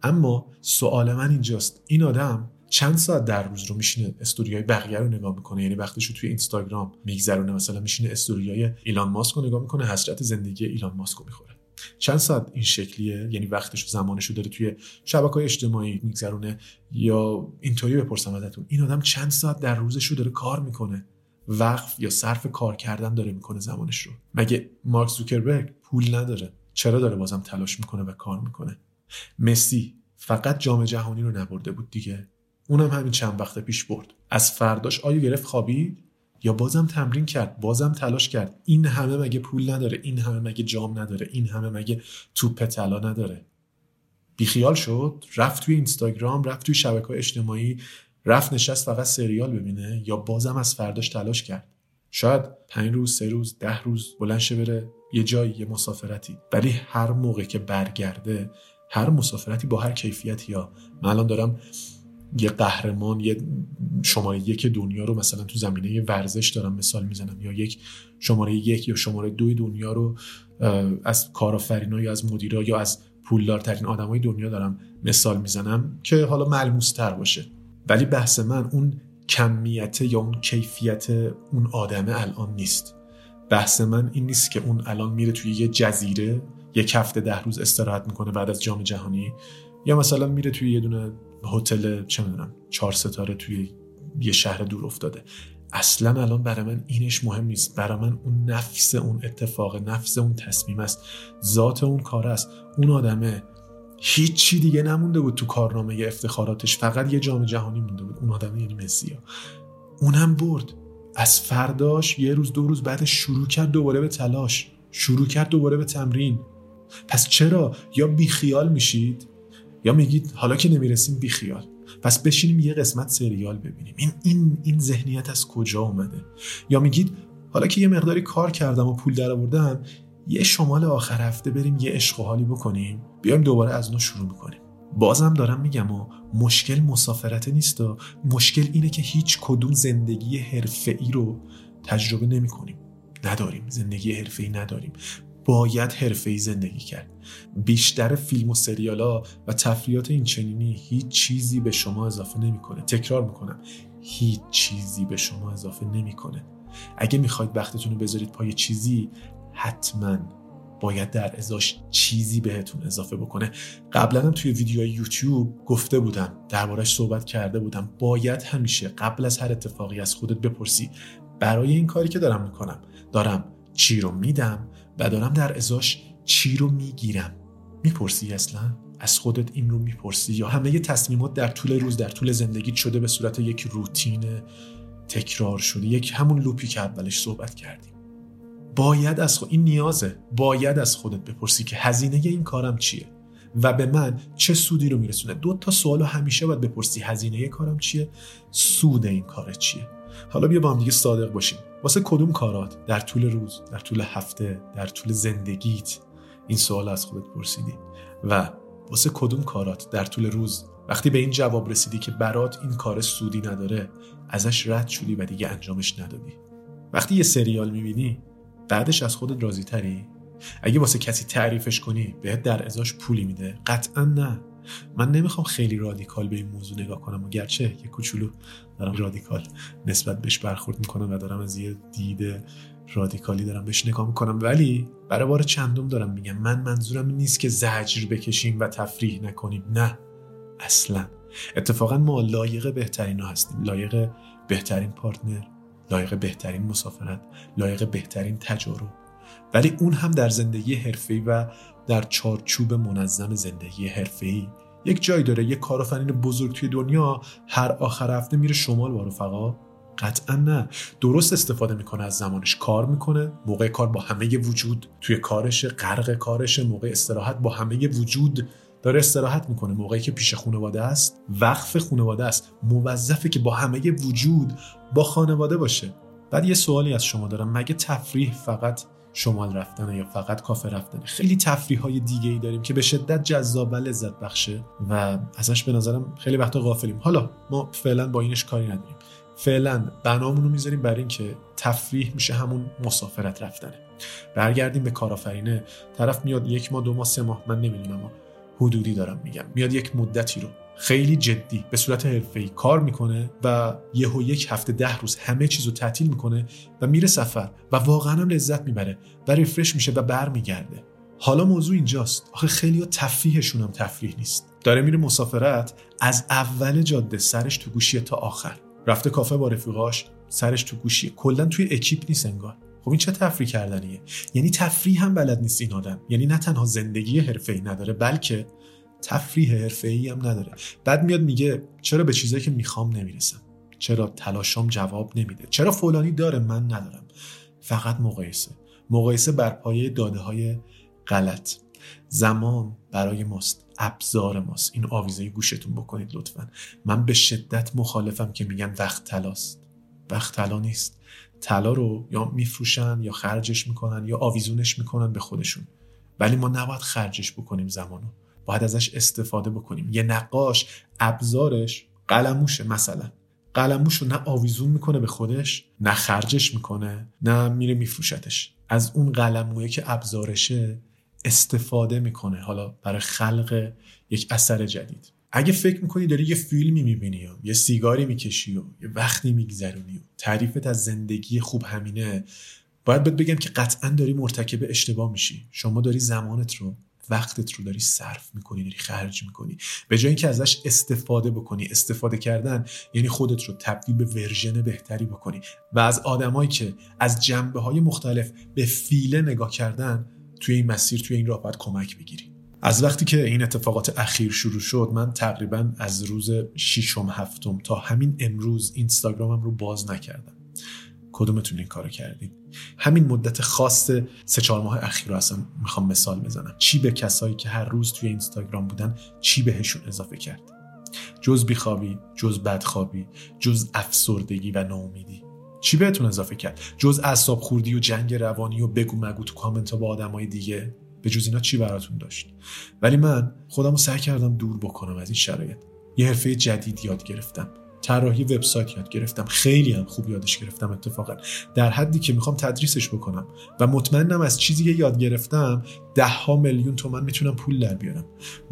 [0.02, 1.82] اما سوال من اینجاست.
[1.86, 6.04] این آدم چند ساعت در روز رو میشینه استوریای بقیه رو نگاه می‌کنه؟ یعنی وقتش
[6.04, 10.96] رو توی اینستاگرام میگذرونه مثلا میشینه استوریای ایلان ماسک رو نگاه می‌کنه حسرت زندگی ایلان
[10.96, 11.56] ماسک رو می‌خوره.
[11.98, 16.58] چند ساعت این شکلیه؟ یعنی وقتش و زمانش رو داره توی شبکه های اجتماعی میگذرونه؟
[16.92, 18.64] یا اینطوری بپرسم ازتون.
[18.68, 21.06] این آدم چند ساعت در روزش رو داره کار می‌کنه؟
[21.48, 27.00] وقف یا صرف کار کردن داره می‌کنه زمانش رو؟ مگه مارک زوکربرگ پول نداره؟ چرا
[27.00, 28.78] داره بازم تلاش می‌کنه و کار می‌کنه؟
[29.38, 32.28] مسی فقط جام جهانی رو نبرده بود دیگه.
[32.68, 34.06] اونم همین چند وقت پیش برد.
[34.30, 36.04] از فرداش آیا گرفت خوابید؟
[36.42, 38.60] یا بازم تمرین کرد بازم تلاش کرد.
[38.64, 42.02] این همه مگه پول نداره این همه مگه جام نداره این همه مگه
[42.34, 43.46] توپ طلا نداره.
[44.36, 47.80] بیخیال شد رفت توی اینستاگرام رفت توی شبکه اجتماعی
[48.26, 51.68] رفت نشست فقط سریال ببینه یا بازم از فرداش تلاش کرد.
[52.10, 56.38] شاید پنج روز سه روز ده روز بلند بره یه جایی یه مسافرتی.
[56.52, 58.50] ولی هر موقع که برگرده
[58.90, 60.72] هر مسافرتی با هر کیفیتی یا
[61.02, 61.56] من الان دارم
[62.38, 63.36] یه قهرمان یه
[64.02, 67.80] شماره یک دنیا رو مثلا تو زمینه ورزش دارم مثال می‌زنم یا یک
[68.18, 70.16] شماره یک یا شماره دوی دنیا رو
[71.04, 76.44] از کارآفرینا یا از مدیرا یا از پولدارترین آدمای دنیا دارم مثال می‌زنم که حالا
[76.44, 77.46] ملموس تر باشه.
[77.88, 81.10] ولی بحث من اون کمیت یا اون کیفیت
[81.52, 82.94] اون آدمه الان نیست.
[83.50, 86.42] بحث من این نیست که اون الان میره توی یه جزیره
[86.74, 89.32] یک هفته ده روز استراحت می‌کنه بعد از جام جهانی
[89.86, 91.12] یا مثلا میره توی یه دونه
[91.52, 93.72] هتل چه می‌دونم چهار ستاره توی
[94.20, 95.24] یه شهر دور افتاده.
[95.72, 97.76] اصلا الان برای من اینش مهم نیست.
[97.76, 101.00] برای من اون نفس اون اتفاق نفس اون تصمیم است.
[101.44, 102.48] ذات اون کار است.
[102.78, 103.42] اون آدمه.
[104.02, 106.78] هیچی دیگه نمونده بود تو کارنامه افتخاراتش.
[106.78, 108.18] فقط یه جام جهانی مونده بود.
[108.20, 109.18] اون آدمه یعنی مسیا
[110.00, 110.72] اونم برد.
[111.16, 114.70] از فرداش یه روز دو روز بعدش شروع کرد دوباره به تلاش.
[114.90, 116.40] شروع کرد دوباره به تمرین.
[117.08, 119.28] پس چرا؟ یا بیخیال میشید؟
[119.84, 121.64] یا میگید حالا که نمی‌رسیم بیخیال.
[122.02, 123.94] پس بشینیم یه قسمت سریال ببینیم.
[123.96, 126.24] این این این ذهنیت از کجا اومده؟
[126.70, 127.12] یا میگید
[127.50, 129.82] حالا که یه مقداری کار کردم و پول درآوردم
[130.26, 133.02] یه شمال آخر هفته بریم یه عشق حالی بکنیم.
[133.22, 134.60] بیایم دوباره از نو شروع می‌کنیم
[134.98, 141.10] بازم دارم میگم و مشکل مسافرت نیست و مشکل اینه که هیچ کدوم زندگی حرفه‌ای
[141.12, 141.40] رو
[141.84, 142.76] تجربه نمی‌کنیم.
[143.24, 143.62] نداریم.
[143.68, 144.92] زندگی حرفه‌ای نداریم.
[145.44, 147.10] باید حرفه‌ای زندگی کرد.
[147.56, 152.82] بیشتر فیلم و سریالا و تفریات این چنینی هیچ چیزی به شما اضافه نمی‌کنه.
[152.82, 153.60] تکرار می‌کنم.
[154.00, 156.44] هیچ چیزی به شما اضافه نمی‌کنه.
[156.98, 159.10] اگه می‌خواید وقتتون رو بذارید پای چیزی
[159.52, 160.18] حتما
[160.80, 163.50] باید در ازاش چیزی بهتون اضافه بکنه.
[163.92, 167.90] قبلا هم توی ویدیوهای یوتیوب گفته بودم دربارش صحبت کرده بودم.
[167.98, 170.90] باید همیشه قبل از هر اتفاقی از خودت بپرسی.
[171.40, 172.78] برای این کاری که دارم می‌کنم
[173.12, 174.68] دارم چی رو میدم؟
[175.00, 177.36] و دارم در ازاش چی رو می‌گیرم.
[177.84, 182.32] می‌پرسی اصلا؟ از خودت این رو می‌پرسی یا همه تصمیمات در طول روز در طول
[182.32, 184.24] زندگی شده به صورت یک روتین
[185.08, 187.94] تکرار شده؟ یک همون لوپی که اولش صحبت کردیم.
[188.76, 190.18] باید از خود این نیازه.
[190.36, 193.06] باید از خودت بپرسی که هزینه این کارم چیه؟
[193.62, 197.00] و به من چه سودی رو میرسونه؟ دو تا سوالو همیشه باید بپرسی.
[197.00, 198.08] هزینه کارم چیه؟
[198.50, 199.88] سود این کار چیه؟
[200.30, 201.58] حالا بیا با هم دیگه صادق باشیم.
[201.82, 205.98] واسه کدوم کارات؟ در طول روز در طول هفته در طول زندگیت؟
[206.46, 207.74] این سوال از خودت پرسیدی.
[208.24, 208.50] و
[208.90, 213.00] واسه کدوم کارات در طول روز؟ وقتی به این جواب رسیدی که برات این کار
[213.00, 213.90] سودی نداره
[214.28, 216.32] ازش رد شدی و دیگه انجامش ندادی.
[216.92, 218.22] وقتی یه سریال می‌بینی
[218.68, 220.06] بعدش از خودت راضی تری
[220.62, 224.40] اگه واسه کسی تعریفش کنی بهت در ازاش پولی میده؟ قطعا نه.
[224.96, 228.30] من نمی‌خوام خیلی رادیکال به این موضوع نگاه کنم و گرچه یه کوچولو
[228.78, 229.42] دارم رادیکال
[229.86, 232.44] نسبت بهش برخورد می‌کنم و دارم از یه دید
[232.94, 234.38] رادیکالی دارم بهش نگاه می‌کنم.
[234.42, 239.64] ولی برای بار چندم دارم میگم من منظورم نیست که زجر بکشیم و تفریح نکنیم.
[239.74, 239.98] نه
[240.60, 241.06] اصلا.
[241.56, 243.62] اتفاقا ما لایق بهترین ها هستیم.
[243.62, 244.10] لایق
[244.48, 245.42] بهترین partner
[245.90, 247.20] لایق بهترین مسافرت
[247.56, 248.92] لایق بهترین تجارب.
[249.54, 251.46] ولی اون هم در زندگی حرفه‌ای و
[251.90, 254.48] در چارچوب منظم زندگی حرفه‌ای.
[254.84, 259.56] یک جای داره یک کارآفرین بزرگ توی دنیا هر آخر هفته میره شمال با رفقا.
[259.98, 260.68] قطعا نه.
[261.00, 263.32] درست استفاده می‌کنه از زمانش کار می‌کنه.
[263.46, 264.86] موقع کار با همه وجود.
[265.00, 268.48] توی کارش غرق کارش موقع استراحت با همه وجود.
[268.82, 269.74] داره استراحت می‌کنه.
[269.74, 272.52] موقعی که پیش خانواده است وقف خانواده است.
[272.62, 274.52] موظفه که با همه وجود
[274.94, 275.94] با خانواده باشه.
[276.30, 277.52] بعد یه سوالی از شما دارم.
[277.52, 281.00] مگه تفریح فقط شمال رفتن یا فقط کافه رفتن.
[281.04, 285.64] خیلی تفریح های دیگه ای داریم که به شدت جذاب و لذت بخشه و ازش
[285.64, 286.98] به نظرم خیلی وقتا غافلیم.
[287.00, 288.96] حالا ما فعلا با اینش کاری نداریم.
[289.36, 293.74] فعلا بنامون رو می‌ذاریم بر اینکه تفریح میشه همون مسافرت رفتنه.
[294.36, 295.64] برگردیم به کارآفرینه.
[295.98, 298.10] طرف میاد یک ماه دو ماه سه ماه من نمی‌دونم
[298.60, 299.44] حدودی دارم میگم.
[299.54, 300.48] میاد یک مدتی رو
[300.80, 305.66] خیلی جدی به صورت حرفه‌ای کار می‌کنه و یهو یک هفته ده روز همه چیز
[305.66, 306.46] رو تعطیل می‌کنه
[306.80, 310.84] و میره سفر و واقعا هم لذت می‌بره و ریفرش میشه و برمیگرده.
[311.18, 312.30] حالا موضوع اینجاست.
[312.32, 314.46] آخه خیلی تفریحشون هم تفریح نیست.
[314.64, 318.56] داره میره مسافرت از اول جاده سرش تو گوشیه تا آخر.
[318.86, 322.56] رفته کافه با رفیقاش سرش تو گوشیه کلا توی اکیپ نیست انگار.
[322.84, 324.00] خب این چه تفریح کردنیه؟
[324.34, 326.00] یعنی تفریح هم بلد نیست این آدم.
[326.08, 328.46] یعنی نه تنها زندگی حرفه‌ای نداره بلکه
[329.02, 330.52] تفریح حرفه‌ای هم نداره.
[330.84, 333.40] بعد میاد میگه چرا به چیزایی که می‌خوام نمی‌رسم؟
[333.78, 337.04] چرا تلاشام جواب نمیده؟ چرا فلانی داره من ندارم؟
[337.60, 338.50] فقط مقایسه.
[338.90, 340.58] مقایسه بر پایه داده های
[341.06, 341.52] غلط.
[342.08, 343.66] زمان برای ماست.
[343.78, 344.70] ابزار ماست.
[344.74, 346.50] این آویزه گوشتون بکنید لطفا.
[346.84, 349.62] من به شدت مخالفم که میگن وقت تلاست
[350.10, 351.00] وقت طلا نیست.
[351.40, 355.66] طلا رو یا میفروشن یا خرجش می‌کنن یا آویزونش می‌کنن به خودشون.
[356.20, 358.06] ولی ما نباید خرجش بکنیم زمانو.
[358.50, 359.88] باید ازش استفاده بکنیم.
[359.92, 360.66] یه نقاش
[361.00, 363.10] ابزارش قلموشه مثلا.
[363.54, 368.54] قلموش رو نه آویزون می‌کنه به خودش نه خرجش می‌کنه نه میره میفروشتش.
[368.68, 370.82] از اون قلمویه که ابزارشه
[371.24, 372.40] استفاده می‌کنه.
[372.40, 373.72] حالا برای خلق
[374.10, 375.12] یک اثر جدید.
[375.32, 379.96] اگه فکر می‌کنی داری یه فیلمی می‌بینی و یه سیگاری می‌کشی و یه وقتی میگذرونی
[379.98, 382.24] و تعریفت از زندگی خوب همینه
[382.84, 385.46] باید بهت بگم که قطعا داری مرتکب اشتباه میشی.
[385.50, 386.76] شما داری زمانت رو
[387.10, 389.56] وقتت رو داری صرف می‌کنی داری خرج می‌کنی.
[389.88, 391.68] به جای اینکه ازش استفاده بکنی.
[391.70, 395.40] استفاده کردن یعنی خودت رو تبدیل به ورژن بهتری بکنی.
[395.72, 400.06] و از آدمایی که از جنبه های مختلف به فیله نگاه کردن
[400.40, 402.32] توی این مسیر توی این راه باید کمک بگیری.
[402.62, 407.74] از وقتی که این اتفاقات اخیر شروع شد من تقریبا از روز ششم هفتم تا
[407.74, 410.39] همین امروز اینستاگرامم رو باز نکردم.
[411.12, 412.32] کدومتون این کارو کردید
[412.78, 413.90] همین مدت خاص
[414.24, 416.54] سه چهار ماه اخیر رو اصلا می‌خوام مثال بزنم.
[416.58, 420.40] چی به کسایی که هر روز توی اینستاگرام بودن چی بهشون اضافه کرد؟
[421.20, 423.06] جز بیخوابی جز بدخوابی
[423.38, 425.22] جز افسردگی و ناامیدی.
[425.60, 429.70] چی بهتون اضافه کرد؟ جز اعصاب خوردی و جنگ روانی و بگو مگو تو کامنت
[429.70, 432.34] ها با آدمای دیگه؟ به جز اینا چی براتون داشت؟
[432.82, 435.56] ولی من خودم رو سعی کردم دور بکنم از این شرایط.
[435.96, 437.48] یه حرفه جدید یاد گرفتم.
[437.82, 439.24] طراحی وبسایت یاد گرفتم.
[439.24, 441.16] خیلی هم خوب یادش گرفتم اتفاقا.
[441.54, 443.26] در حدی که می‌خوام تدریسش بکنم
[443.60, 445.62] و مطمئنم از چیزی که یاد گرفتم
[445.94, 448.04] ده ها میلیون تومن می‌تونم پول در بیارم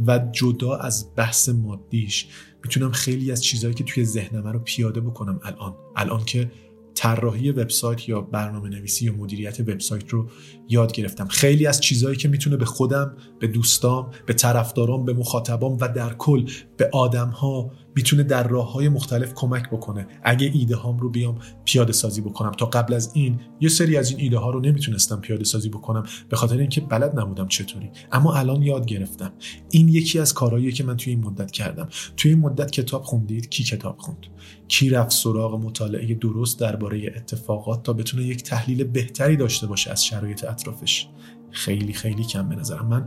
[0.07, 2.27] و جدا از بحث مادیش
[2.64, 5.75] می‌تونم خیلی از چیزهایی که توی ذهنم رو پیاده بکنم الان.
[5.97, 6.51] الان که
[6.95, 10.29] طراحی وبسایت یا برنامه نویسی یا مدیریت وبسایت رو
[10.69, 11.29] یاد گرفتم.
[11.29, 16.15] خیلی از چیزهایی که می‌تونه به خودم به دوستام به طرفدارام به مخاطبام و در
[16.15, 20.07] کل به آدمها می‌تونه در راه های مختلف کمک بکنه.
[20.23, 22.51] اگه ایده هام رو بیام پیاده سازی بکنم.
[22.51, 26.03] تا قبل از این یه سری از این ایده ها رو نمی‌تونستم پیاده سازی بکنم
[26.29, 27.91] به خاطر اینکه بلد نبودم چطوری.
[28.13, 29.33] اما الان یاد گرفتم.
[29.71, 31.89] این یکی از کارهایی که من توی این مدت کردم.
[32.17, 34.27] توی این مدت کتاب خوندید؟ کی کتاب خوند؟
[34.69, 40.05] کی رفت سراغ مطالعه درست درباره اتفاقات تا بتونه یک تحلیل بهتری داشته باشه از
[40.05, 41.09] شرایط اطرافش
[41.51, 42.87] خیلی خیلی کم به نظرم.
[42.87, 43.07] من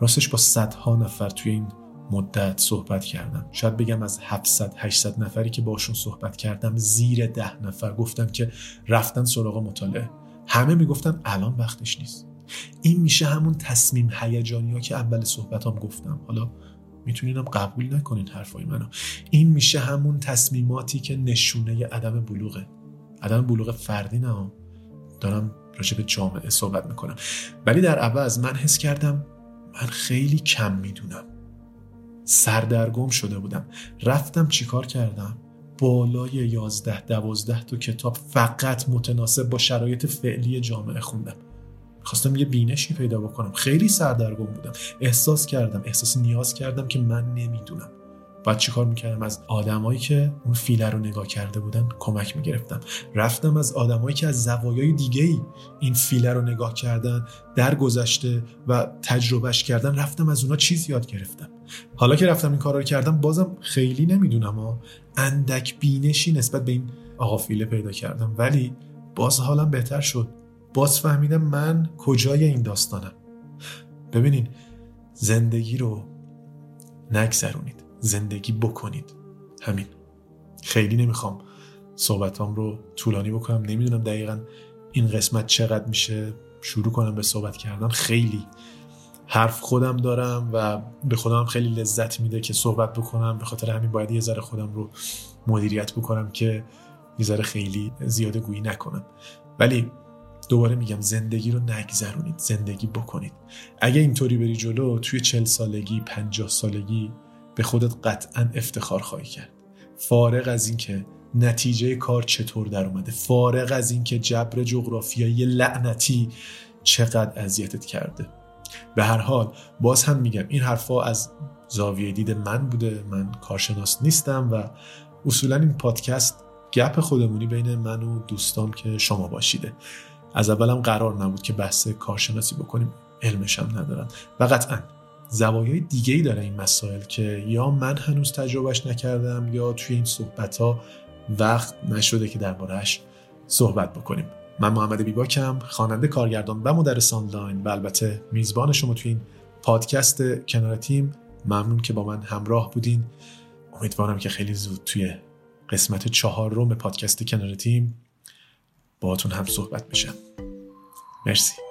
[0.00, 1.68] راستش با صدها نفر توی این
[2.10, 3.46] مدت صحبت کردم.
[3.52, 8.52] شاید بگم از 700 800 نفری که باشون صحبت کردم زیر ده نفر گفتم که
[8.88, 10.10] رفتن سراغ مطالعه.
[10.46, 12.26] همه می‌گفتن الان وقتش نیست.
[12.82, 16.20] این میشه همون تصمیم هیجانی ها که اول صحبتام گفتم.
[16.26, 16.50] حالا
[17.06, 18.84] میتونینم قبول نکنین حرفای منو.
[19.30, 22.66] این میشه همون تصمیماتی که نشونه عدم بلوغه.
[23.22, 24.50] عدم بلوغ فردی نه
[25.20, 27.16] دارم راجع به جامعه صحبت می‌کنم.
[27.66, 29.26] ولی در عوض من حس کردم
[29.74, 31.24] من خیلی کم می‌دونم.
[32.24, 33.66] سردرگم شده بودم.
[34.02, 35.36] رفتم چیکار کردم؟
[35.78, 41.36] بالای یازده دوازده تا کتاب فقط متناسب با شرایط فعلی جامعه خوندم.
[42.02, 43.52] خواستم یه بینشی پیدا بکنم.
[43.52, 44.72] خیلی سردرگم بودم.
[45.00, 47.90] احساس کردم احساس نیاز کردم که من نمی‌دونم.
[48.44, 52.80] بعد چیکار می‌کردم؟ از آدمایی که اون فیله رو نگاه کرده بودن کمک می‌گرفتم.
[53.14, 55.40] رفتم از آدمایی که از زوایای دیگه ای
[55.80, 61.06] این فیله رو نگاه کردن در گذشته و تجربهش کردن رفتم از اونا چیز یاد
[61.06, 61.48] گرفتم.
[61.96, 64.80] حالا که رفتم این کارا رو کردم بازم خیلی نمی‌دونم ها.
[65.16, 68.34] اندک بینشی نسبت به این آقا فیله پیدا کردم.
[68.38, 68.76] ولی
[69.14, 70.28] باز حالم بهتر شد.
[70.74, 73.12] باز فهمیدم من کجای این داستانم.
[74.12, 74.48] ببینین
[75.14, 76.04] زندگی رو
[77.10, 77.87] نگذرونید.
[78.00, 79.14] زندگی بکنید.
[79.62, 79.86] همین.
[80.62, 81.38] خیلی نمی‌خوام
[81.96, 83.62] صحبتام رو طولانی بکنم.
[83.62, 84.40] نمی‌دونم دقیقا
[84.92, 86.32] این قسمت چقدر میشه
[86.62, 87.88] شروع کنم به صحبت کردن.
[87.88, 88.46] خیلی
[89.26, 93.38] حرف خودم دارم و به خودم خیلی لذت میده که صحبت بکنم.
[93.38, 94.90] به خاطر همین باید یه ذره خودم رو
[95.46, 96.64] مدیریت بکنم که
[97.18, 99.06] یه ذره خیلی زیاده گویی نکنم.
[99.58, 99.90] ولی
[100.48, 102.38] دوباره میگم زندگی رو نگذرونید.
[102.38, 103.32] زندگی بکنید.
[103.80, 107.12] اگه اینطوری بری جلو توی چل سالگی پنجاه سالگی
[107.58, 109.48] به خودت قطعا افتخار خواهی کرد.
[109.96, 116.28] فارغ از اینکه نتیجه کار چطور در اومده فارغ از اینکه جبر جغرافیایی لعنتی
[116.82, 118.26] چقدر اذیتت کرده.
[118.96, 121.30] به هر حال باز هم میگم این حرفا از
[121.68, 123.04] زاویه دید من بوده.
[123.10, 124.62] من کارشناس نیستم و
[125.26, 129.72] اصولا این پادکست گپ خودمونی بین من و دوستام که شما باشیده.
[130.34, 132.92] از اولم قرار نبود که بحث کارشناسی بکنیم
[133.22, 134.08] علمشم ندارم.
[134.40, 134.78] و قطعا
[135.28, 140.04] زوایای دیگه ای داره این مسائل که یا من هنوز تجربهش نکردم یا توی این
[140.04, 140.80] صحبت ها
[141.38, 143.00] وقت نشده که دربارهش
[143.46, 144.24] صحبت بکنیم.
[144.60, 149.20] من محمد بیباکم خواننده کارگردان و مدرس آنلاین و البته میزبان شما توی این
[149.62, 151.12] پادکست کنار تیم.
[151.44, 153.04] ممنون که با من همراه بودین.
[153.72, 155.14] امیدوارم که خیلی زود توی
[155.68, 157.94] قسمت چهار روم پادکست کنار تیم
[159.00, 160.14] باهاتون هم صحبت بشم.
[161.26, 161.67] مرسی.